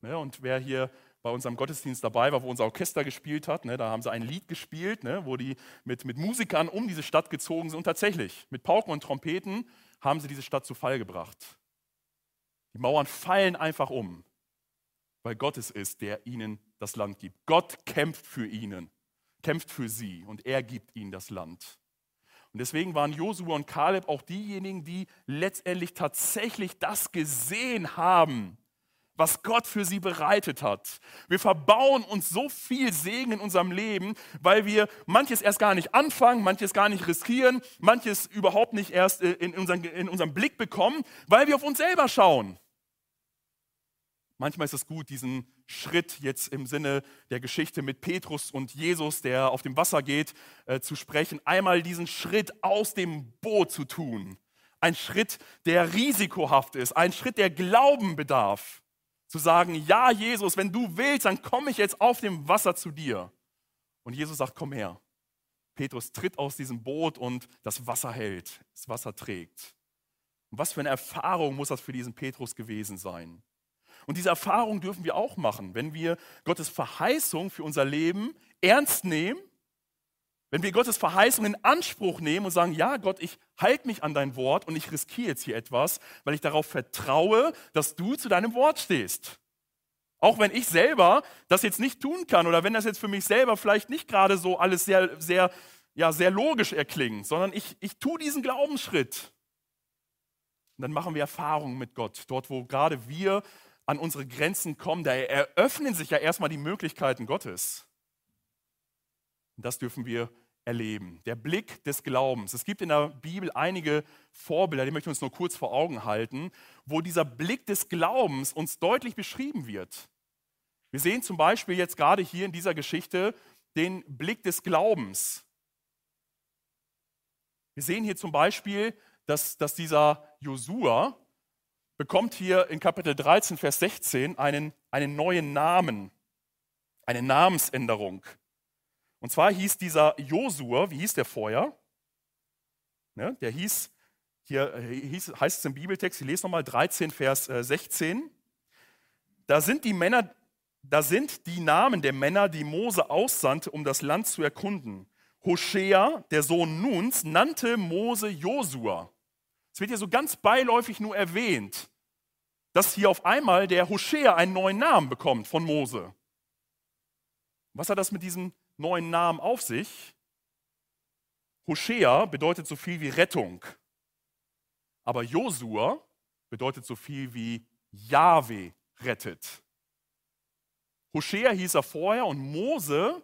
[0.01, 3.77] ne, und wer hier bei unserem Gottesdienst dabei war, wo unser Orchester gespielt hat, ne,
[3.77, 7.29] da haben sie ein Lied gespielt, ne, wo die mit, mit Musikern um diese Stadt
[7.29, 7.77] gezogen sind.
[7.77, 9.69] Und tatsächlich, mit Pauken und Trompeten
[10.01, 11.57] haben sie diese Stadt zu Fall gebracht.
[12.73, 14.25] Die Mauern fallen einfach um,
[15.23, 17.45] weil Gott es ist, der ihnen das Land gibt.
[17.45, 18.91] Gott kämpft für ihnen
[19.43, 21.77] kämpft für sie und er gibt ihnen das Land.
[22.53, 28.57] Und deswegen waren Josua und Kaleb auch diejenigen, die letztendlich tatsächlich das gesehen haben,
[29.15, 30.99] was Gott für sie bereitet hat.
[31.27, 35.95] Wir verbauen uns so viel Segen in unserem Leben, weil wir manches erst gar nicht
[35.95, 40.57] anfangen, manches gar nicht riskieren, manches überhaupt nicht erst äh, in, unseren, in unserem Blick
[40.57, 42.59] bekommen, weil wir auf uns selber schauen.
[44.37, 49.21] Manchmal ist es gut, diesen Schritt jetzt im Sinne der Geschichte mit Petrus und Jesus,
[49.21, 50.33] der auf dem Wasser geht,
[50.65, 51.39] äh, zu sprechen.
[51.45, 54.37] Einmal diesen Schritt aus dem Boot zu tun.
[54.79, 56.91] Ein Schritt, der risikohaft ist.
[56.93, 58.81] Ein Schritt, der Glauben bedarf.
[59.27, 62.91] Zu sagen, ja Jesus, wenn du willst, dann komme ich jetzt auf dem Wasser zu
[62.91, 63.31] dir.
[64.03, 64.99] Und Jesus sagt, komm her.
[65.75, 69.75] Petrus tritt aus diesem Boot und das Wasser hält, das Wasser trägt.
[70.51, 73.41] Und was für eine Erfahrung muss das für diesen Petrus gewesen sein?
[74.05, 79.05] Und diese Erfahrung dürfen wir auch machen, wenn wir Gottes Verheißung für unser Leben ernst
[79.05, 79.39] nehmen,
[80.53, 84.13] wenn wir Gottes Verheißung in Anspruch nehmen und sagen, ja Gott, ich halte mich an
[84.13, 88.29] dein Wort und ich riskiere jetzt hier etwas, weil ich darauf vertraue, dass du zu
[88.29, 89.39] deinem Wort stehst.
[90.19, 93.25] Auch wenn ich selber das jetzt nicht tun kann oder wenn das jetzt für mich
[93.25, 95.49] selber vielleicht nicht gerade so alles sehr, sehr,
[95.95, 99.33] ja, sehr logisch erklingt, sondern ich, ich tue diesen Glaubensschritt.
[100.77, 103.41] Und dann machen wir Erfahrungen mit Gott, dort wo gerade wir
[103.85, 107.85] an unsere Grenzen kommen, da eröffnen sich ja erstmal die Möglichkeiten Gottes.
[109.57, 110.29] Und das dürfen wir
[110.65, 111.21] erleben.
[111.25, 112.53] Der Blick des Glaubens.
[112.53, 116.05] Es gibt in der Bibel einige Vorbilder, die möchte ich uns nur kurz vor Augen
[116.05, 116.51] halten,
[116.85, 120.09] wo dieser Blick des Glaubens uns deutlich beschrieben wird.
[120.91, 123.35] Wir sehen zum Beispiel jetzt gerade hier in dieser Geschichte
[123.75, 125.45] den Blick des Glaubens.
[127.73, 131.17] Wir sehen hier zum Beispiel, dass, dass dieser Josua,
[131.97, 136.11] bekommt hier in Kapitel 13, Vers 16 einen, einen neuen Namen,
[137.05, 138.25] eine Namensänderung.
[139.19, 141.77] Und zwar hieß dieser Josua, wie hieß der vorher?
[143.15, 143.91] Ne, der hieß,
[144.43, 148.17] hier hieß, heißt es im Bibeltext, ich lese nochmal 13, Vers 16.
[148.17, 148.29] Äh,
[149.45, 150.33] da sind die Männer,
[150.81, 155.07] da sind die Namen der Männer, die Mose aussandte, um das Land zu erkunden.
[155.45, 159.12] Hoshea, der Sohn Nuns, nannte Mose Josua.
[159.73, 161.89] Es wird hier so ganz beiläufig nur erwähnt,
[162.73, 166.13] dass hier auf einmal der Hoshea einen neuen Namen bekommt von Mose.
[167.73, 170.15] Was hat das mit diesem neuen Namen auf sich?
[171.67, 173.65] Hoshea bedeutet so viel wie Rettung.
[175.05, 175.99] Aber Josua
[176.49, 179.63] bedeutet so viel wie Jahwe rettet.
[181.15, 183.21] Hoshea hieß er vorher und Mose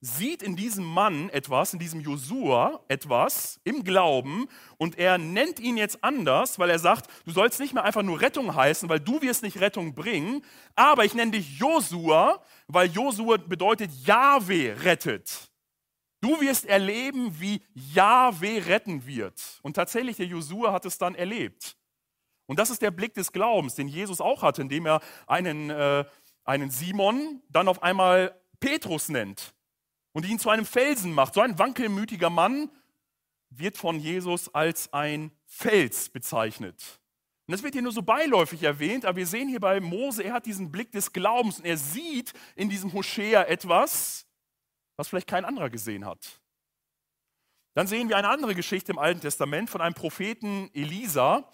[0.00, 5.76] sieht in diesem Mann etwas, in diesem Josua etwas im Glauben und er nennt ihn
[5.76, 9.20] jetzt anders, weil er sagt, du sollst nicht mehr einfach nur Rettung heißen, weil du
[9.20, 10.42] wirst nicht Rettung bringen,
[10.74, 15.50] aber ich nenne dich Josua, weil Josua bedeutet Jahwe rettet.
[16.22, 19.58] Du wirst erleben, wie Jahwe retten wird.
[19.62, 21.76] Und tatsächlich, der Josua hat es dann erlebt.
[22.46, 26.04] Und das ist der Blick des Glaubens, den Jesus auch hatte, indem er einen, äh,
[26.44, 29.54] einen Simon dann auf einmal Petrus nennt
[30.12, 31.34] und ihn zu einem Felsen macht.
[31.34, 32.70] So ein wankelmütiger Mann
[33.50, 37.00] wird von Jesus als ein Fels bezeichnet.
[37.46, 40.34] Und das wird hier nur so beiläufig erwähnt, aber wir sehen hier bei Mose, er
[40.34, 44.26] hat diesen Blick des Glaubens und er sieht in diesem Hoshea etwas,
[44.96, 46.40] was vielleicht kein anderer gesehen hat.
[47.74, 51.48] Dann sehen wir eine andere Geschichte im Alten Testament von einem Propheten Elisa,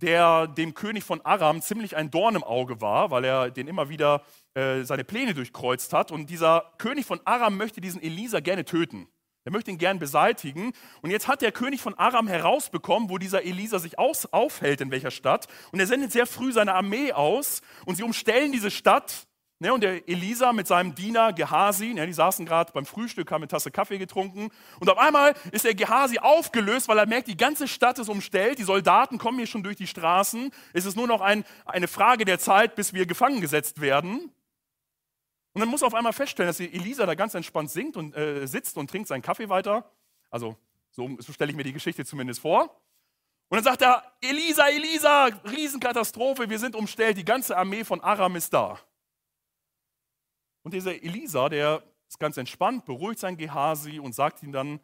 [0.00, 3.88] der dem König von Aram ziemlich ein Dorn im Auge war, weil er den immer
[3.88, 4.22] wieder
[4.54, 6.10] äh, seine Pläne durchkreuzt hat.
[6.10, 9.08] Und dieser König von Aram möchte diesen Elisa gerne töten.
[9.44, 10.72] Er möchte ihn gern beseitigen.
[11.00, 14.90] Und jetzt hat der König von Aram herausbekommen, wo dieser Elisa sich aus, aufhält, in
[14.90, 15.46] welcher Stadt.
[15.72, 19.27] Und er sendet sehr früh seine Armee aus und sie umstellen diese Stadt
[19.60, 23.42] Ne, und der Elisa mit seinem Diener Gehasi, ne, die saßen gerade beim Frühstück, haben
[23.42, 24.50] eine Tasse Kaffee getrunken.
[24.78, 28.60] Und auf einmal ist der Gehasi aufgelöst, weil er merkt, die ganze Stadt ist umstellt,
[28.60, 30.52] die Soldaten kommen hier schon durch die Straßen.
[30.74, 34.30] Es ist nur noch ein, eine Frage der Zeit, bis wir gefangen gesetzt werden.
[35.54, 38.46] Und dann muss er auf einmal feststellen, dass Elisa da ganz entspannt singt und, äh,
[38.46, 39.90] sitzt und trinkt seinen Kaffee weiter.
[40.30, 40.56] Also
[40.92, 42.80] so, so stelle ich mir die Geschichte zumindest vor.
[43.48, 48.36] Und dann sagt er, Elisa, Elisa, Riesenkatastrophe, wir sind umstellt, die ganze Armee von Aram
[48.36, 48.78] ist da.
[50.68, 54.80] Und dieser Elisa, der ist ganz entspannt, beruhigt sein Gehasi und sagt ihm dann,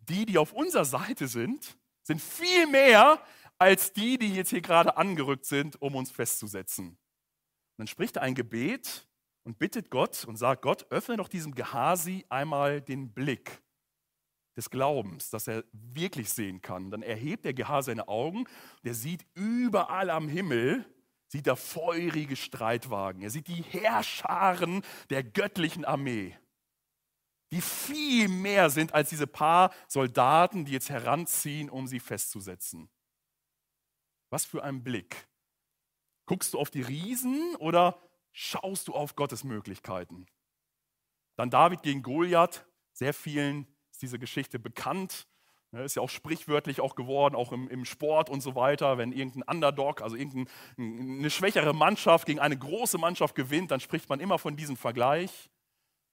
[0.00, 3.22] die, die auf unserer Seite sind, sind viel mehr
[3.56, 6.88] als die, die jetzt hier gerade angerückt sind, um uns festzusetzen.
[6.88, 6.98] Und
[7.76, 9.06] dann spricht er ein Gebet
[9.44, 13.62] und bittet Gott und sagt, Gott, öffne doch diesem Gehasi einmal den Blick
[14.56, 16.90] des Glaubens, dass er wirklich sehen kann.
[16.90, 18.48] Dann erhebt der Gehasi seine Augen,
[18.82, 20.84] der sieht überall am Himmel
[21.32, 23.22] sieht er feurige Streitwagen.
[23.22, 26.38] Er sieht die Heerscharen der göttlichen Armee,
[27.52, 32.90] die viel mehr sind als diese paar Soldaten, die jetzt heranziehen, um sie festzusetzen.
[34.28, 35.26] Was für ein Blick.
[36.26, 37.98] Guckst du auf die Riesen oder
[38.32, 40.26] schaust du auf Gottes Möglichkeiten?
[41.36, 42.66] Dann David gegen Goliath.
[42.92, 45.26] Sehr vielen ist diese Geschichte bekannt.
[45.74, 48.98] Ne, ist ja auch sprichwörtlich auch geworden, auch im, im, Sport und so weiter.
[48.98, 54.20] Wenn irgendein Underdog, also irgendeine schwächere Mannschaft gegen eine große Mannschaft gewinnt, dann spricht man
[54.20, 55.50] immer von diesem Vergleich.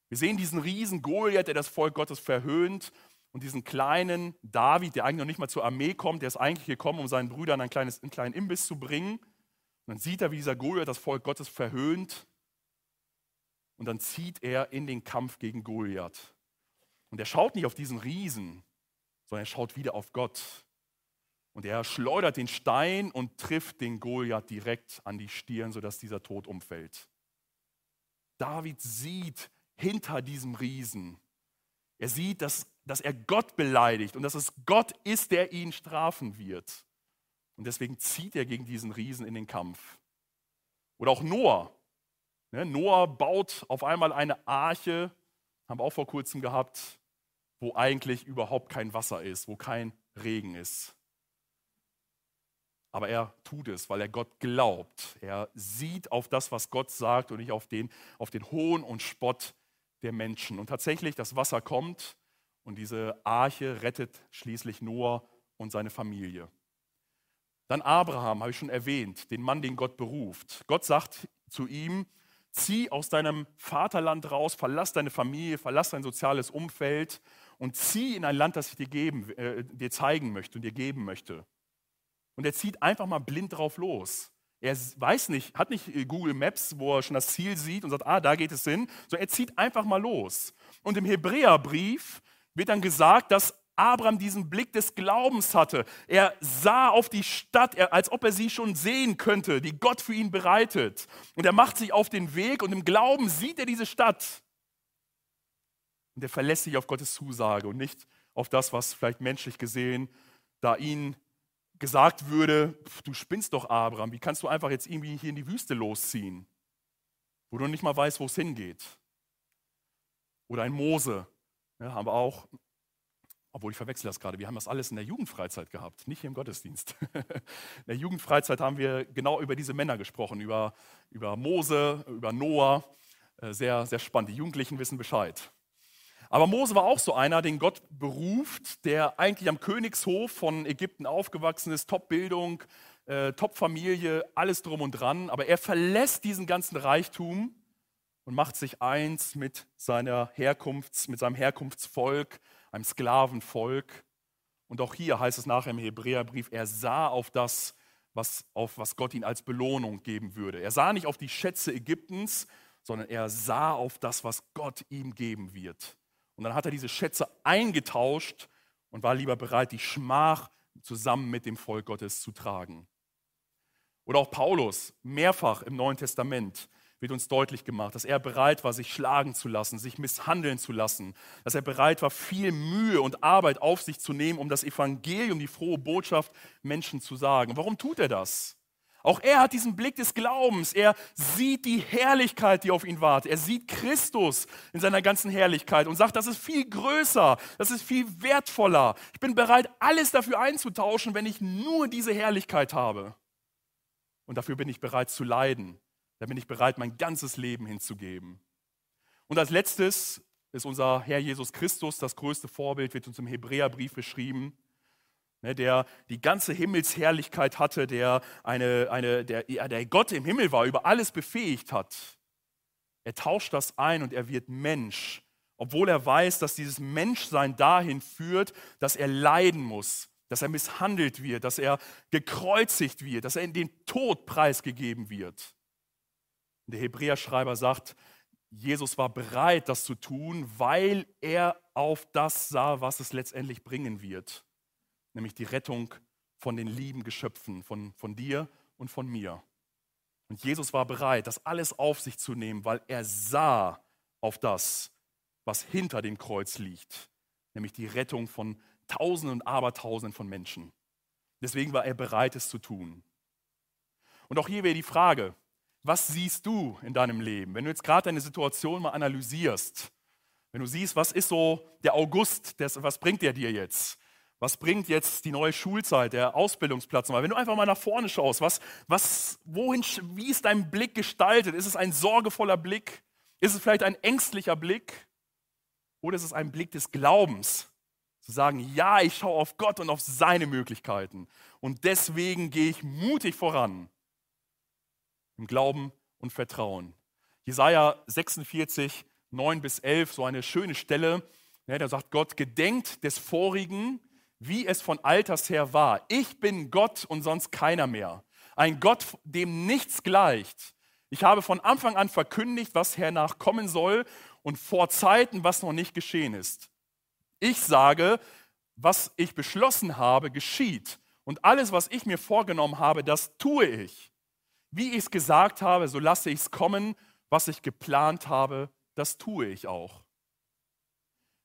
[0.08, 2.94] Wir sehen diesen riesen Goliath, der das Volk Gottes verhöhnt
[3.32, 6.66] und diesen kleinen David, der eigentlich noch nicht mal zur Armee kommt, der ist eigentlich
[6.66, 9.16] gekommen, um seinen Brüdern ein kleines, einen kleinen Imbiss zu bringen.
[9.18, 12.28] Und dann sieht er, wie dieser Goliath das Volk Gottes verhöhnt
[13.76, 16.34] und dann zieht er in den Kampf gegen Goliath.
[17.10, 18.64] Und er schaut nicht auf diesen Riesen,
[19.30, 20.42] sondern er schaut wieder auf Gott.
[21.54, 26.24] Und er schleudert den Stein und trifft den Goliath direkt an die Stirn, sodass dieser
[26.24, 27.10] tot umfällt.
[28.38, 31.20] David sieht hinter diesem Riesen,
[32.00, 36.38] er sieht, dass, dass er Gott beleidigt und dass es Gott ist, der ihn strafen
[36.38, 36.86] wird.
[37.58, 40.00] Und deswegen zieht er gegen diesen Riesen in den Kampf.
[40.98, 41.74] Oder auch Noah.
[42.52, 45.12] Ne, Noah baut auf einmal eine Arche,
[45.68, 46.99] haben wir auch vor kurzem gehabt,
[47.60, 50.96] wo eigentlich überhaupt kein Wasser ist, wo kein Regen ist.
[52.92, 55.18] Aber er tut es, weil er Gott glaubt.
[55.22, 59.02] Er sieht auf das, was Gott sagt und nicht auf den, auf den Hohn und
[59.02, 59.54] Spott
[60.02, 60.58] der Menschen.
[60.60, 62.18] Und tatsächlich, das Wasser kommt
[62.64, 65.24] und diese Arche rettet schließlich Noah
[65.58, 66.50] und seine Familie.
[67.68, 70.64] Dann Abraham, habe ich schon erwähnt, den Mann, den Gott beruft.
[70.66, 72.08] Gott sagt zu ihm,
[72.52, 77.22] zieh aus deinem Vaterland raus, verlass deine Familie, verlass dein soziales Umfeld
[77.60, 80.72] und zieh in ein Land, das ich dir, geben, äh, dir zeigen möchte und dir
[80.72, 81.46] geben möchte.
[82.36, 84.32] Und er zieht einfach mal blind drauf los.
[84.62, 87.92] Er weiß nicht, hat nicht äh, Google Maps, wo er schon das Ziel sieht und
[87.92, 90.54] sagt, ah, da geht es hin, sondern er zieht einfach mal los.
[90.82, 92.22] Und im Hebräerbrief
[92.56, 95.86] wird dann gesagt, dass Abraham diesen Blick des Glaubens hatte.
[96.08, 100.14] Er sah auf die Stadt, als ob er sie schon sehen könnte, die Gott für
[100.14, 101.08] ihn bereitet.
[101.36, 104.44] Und er macht sich auf den Weg und im Glauben sieht er diese Stadt.
[106.20, 110.10] Und er verlässt sich auf Gottes Zusage und nicht auf das, was vielleicht menschlich gesehen
[110.60, 111.16] da ihnen
[111.80, 115.48] gesagt würde, du spinnst doch, Abraham, wie kannst du einfach jetzt irgendwie hier in die
[115.48, 116.46] Wüste losziehen,
[117.52, 118.84] wo du nicht mal weißt, wo es hingeht.
[120.50, 121.26] Oder ein Mose,
[121.80, 122.50] ja, haben wir auch,
[123.54, 126.28] obwohl ich verwechsel das gerade, wir haben das alles in der Jugendfreizeit gehabt, nicht hier
[126.28, 126.98] im Gottesdienst.
[127.14, 127.24] in
[127.88, 130.74] der Jugendfreizeit haben wir genau über diese Männer gesprochen, über,
[131.12, 132.84] über Mose, über Noah.
[133.38, 134.32] Äh, sehr, sehr spannend.
[134.32, 135.50] Die Jugendlichen wissen Bescheid.
[136.30, 141.08] Aber Mose war auch so einer, den Gott beruft, der eigentlich am Königshof von Ägypten
[141.08, 142.64] aufgewachsen ist, Top-Bildung,
[143.08, 145.32] äh, Top-Familie, alles drum und dran.
[145.32, 147.56] Aber er verlässt diesen ganzen Reichtum
[148.26, 152.40] und macht sich eins mit, seiner Herkunfts-, mit seinem Herkunftsvolk,
[152.72, 154.04] einem Sklavenvolk.
[154.68, 157.74] Und auch hier heißt es nachher im Hebräerbrief, er sah auf das,
[158.14, 160.62] was, auf was Gott ihn als Belohnung geben würde.
[160.62, 162.46] Er sah nicht auf die Schätze Ägyptens,
[162.84, 165.98] sondern er sah auf das, was Gott ihm geben wird.
[166.40, 168.48] Und dann hat er diese Schätze eingetauscht
[168.92, 170.50] und war lieber bereit, die Schmach
[170.82, 172.88] zusammen mit dem Volk Gottes zu tragen.
[174.06, 176.70] Oder auch Paulus, mehrfach im Neuen Testament
[177.02, 180.72] wird uns deutlich gemacht, dass er bereit war, sich schlagen zu lassen, sich misshandeln zu
[180.72, 184.64] lassen, dass er bereit war, viel Mühe und Arbeit auf sich zu nehmen, um das
[184.64, 187.58] Evangelium, die frohe Botschaft Menschen zu sagen.
[187.58, 188.59] Warum tut er das?
[189.04, 190.74] Auch er hat diesen Blick des Glaubens.
[190.74, 193.32] Er sieht die Herrlichkeit, die auf ihn wartet.
[193.32, 197.82] Er sieht Christus in seiner ganzen Herrlichkeit und sagt, das ist viel größer, das ist
[197.82, 198.96] viel wertvoller.
[199.14, 203.16] Ich bin bereit, alles dafür einzutauschen, wenn ich nur diese Herrlichkeit habe.
[204.26, 205.80] Und dafür bin ich bereit zu leiden.
[206.20, 208.40] Da bin ich bereit, mein ganzes Leben hinzugeben.
[209.28, 213.94] Und als letztes ist unser Herr Jesus Christus, das größte Vorbild, wird uns im Hebräerbrief
[213.94, 214.58] beschrieben.
[215.42, 220.66] Ne, der die ganze Himmelsherrlichkeit hatte, der, eine, eine, der, der Gott im Himmel war,
[220.66, 221.96] über alles befähigt hat.
[223.06, 225.24] Er tauscht das ein und er wird Mensch,
[225.56, 231.24] obwohl er weiß, dass dieses Menschsein dahin führt, dass er leiden muss, dass er misshandelt
[231.24, 231.80] wird, dass er
[232.12, 235.56] gekreuzigt wird, dass er in den Tod preisgegeben wird.
[236.68, 237.96] Und der Hebräerschreiber sagt,
[238.52, 244.02] Jesus war bereit, das zu tun, weil er auf das sah, was es letztendlich bringen
[244.02, 244.44] wird
[245.14, 245.94] nämlich die Rettung
[246.38, 249.44] von den lieben Geschöpfen, von, von dir und von mir.
[250.30, 253.84] Und Jesus war bereit, das alles auf sich zu nehmen, weil er sah
[254.22, 254.92] auf das,
[255.44, 257.10] was hinter dem Kreuz liegt,
[257.54, 260.72] nämlich die Rettung von Tausenden und Abertausenden von Menschen.
[261.42, 263.04] Deswegen war er bereit, es zu tun.
[264.28, 265.36] Und auch hier wäre die Frage,
[265.84, 267.56] was siehst du in deinem Leben?
[267.56, 269.92] Wenn du jetzt gerade deine Situation mal analysierst,
[270.52, 273.98] wenn du siehst, was ist so der August, was bringt der dir jetzt?
[274.40, 277.10] Was bringt jetzt die neue Schulzeit, der Ausbildungsplatz?
[277.10, 279.84] Wenn du einfach mal nach vorne schaust, was, was, wohin,
[280.16, 281.56] wie ist dein Blick gestaltet?
[281.56, 283.04] Ist es ein sorgevoller Blick?
[283.42, 285.08] Ist es vielleicht ein ängstlicher Blick?
[286.02, 287.70] Oder ist es ein Blick des Glaubens?
[288.22, 291.28] Zu sagen, ja, ich schaue auf Gott und auf seine Möglichkeiten.
[291.60, 293.90] Und deswegen gehe ich mutig voran.
[295.38, 296.94] Im Glauben und Vertrauen.
[297.46, 301.24] Jesaja 46, 9 bis 11, so eine schöne Stelle.
[301.68, 304.00] Ja, da sagt Gott, gedenkt des Vorigen,
[304.40, 306.06] wie es von alters her war.
[306.08, 308.24] Ich bin Gott und sonst keiner mehr.
[308.56, 310.74] Ein Gott, dem nichts gleicht.
[311.10, 314.06] Ich habe von Anfang an verkündigt, was hernach kommen soll
[314.42, 316.70] und vor Zeiten, was noch nicht geschehen ist.
[317.40, 318.20] Ich sage,
[318.76, 321.00] was ich beschlossen habe, geschieht.
[321.24, 324.12] Und alles, was ich mir vorgenommen habe, das tue ich.
[324.72, 326.96] Wie ich es gesagt habe, so lasse ich es kommen.
[327.30, 330.04] Was ich geplant habe, das tue ich auch.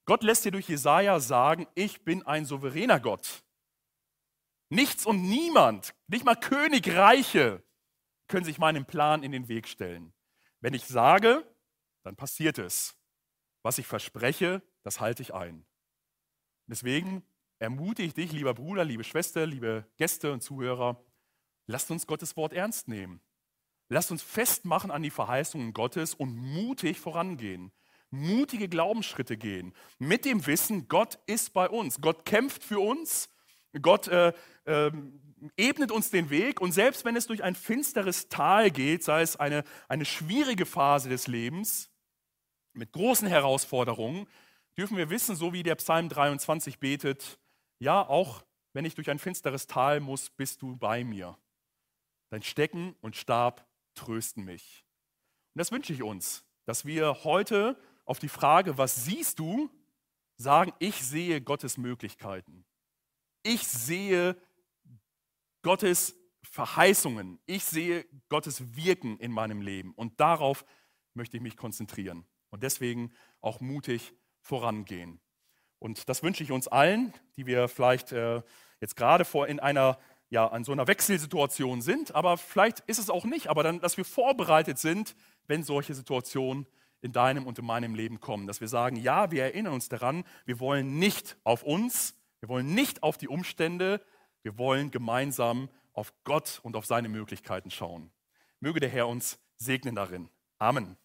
[0.07, 3.45] Gott lässt dir durch Jesaja sagen: Ich bin ein souveräner Gott.
[4.69, 7.63] Nichts und niemand, nicht mal Königreiche,
[8.29, 10.13] können sich meinem Plan in den Weg stellen.
[10.61, 11.47] Wenn ich sage,
[12.03, 12.97] dann passiert es.
[13.63, 15.65] Was ich verspreche, das halte ich ein.
[16.67, 17.23] Deswegen
[17.59, 21.03] ermutige ich dich, lieber Bruder, liebe Schwester, liebe Gäste und Zuhörer,
[21.67, 23.21] lasst uns Gottes Wort ernst nehmen.
[23.89, 27.71] Lasst uns festmachen an die Verheißungen Gottes und mutig vorangehen
[28.15, 33.29] mutige Glaubensschritte gehen, mit dem Wissen, Gott ist bei uns, Gott kämpft für uns,
[33.81, 34.33] Gott äh,
[34.65, 34.91] äh,
[35.57, 39.37] ebnet uns den Weg und selbst wenn es durch ein finsteres Tal geht, sei es
[39.37, 41.91] eine, eine schwierige Phase des Lebens
[42.73, 44.27] mit großen Herausforderungen,
[44.77, 47.39] dürfen wir wissen, so wie der Psalm 23 betet,
[47.79, 51.39] ja, auch wenn ich durch ein finsteres Tal muss, bist du bei mir.
[52.31, 54.85] Dein Stecken und Stab trösten mich.
[55.55, 59.71] Und das wünsche ich uns, dass wir heute auf die Frage, was siehst du,
[60.37, 62.65] sagen, ich sehe Gottes Möglichkeiten.
[63.43, 64.37] Ich sehe
[65.63, 67.39] Gottes Verheißungen.
[67.47, 69.93] Ich sehe Gottes Wirken in meinem Leben.
[69.95, 70.65] Und darauf
[71.15, 72.27] möchte ich mich konzentrieren.
[72.51, 75.21] Und deswegen auch mutig vorangehen.
[75.79, 78.43] Und das wünsche ich uns allen, die wir vielleicht äh,
[78.81, 79.99] jetzt gerade vor in einer
[80.31, 83.97] ja, an so einer Wechselsituation sind, aber vielleicht ist es auch nicht, aber dann, dass
[83.97, 85.15] wir vorbereitet sind,
[85.47, 86.67] wenn solche Situationen
[87.05, 88.47] in deinem und in meinem Leben kommen.
[88.47, 92.75] Dass wir sagen, ja, wir erinnern uns daran, wir wollen nicht auf uns, wir wollen
[92.75, 94.01] nicht auf die Umstände,
[94.43, 98.11] wir wollen gemeinsam auf Gott und auf seine Möglichkeiten schauen.
[98.59, 100.31] Möge der Herr uns segnen darin.
[100.59, 100.97] Amen.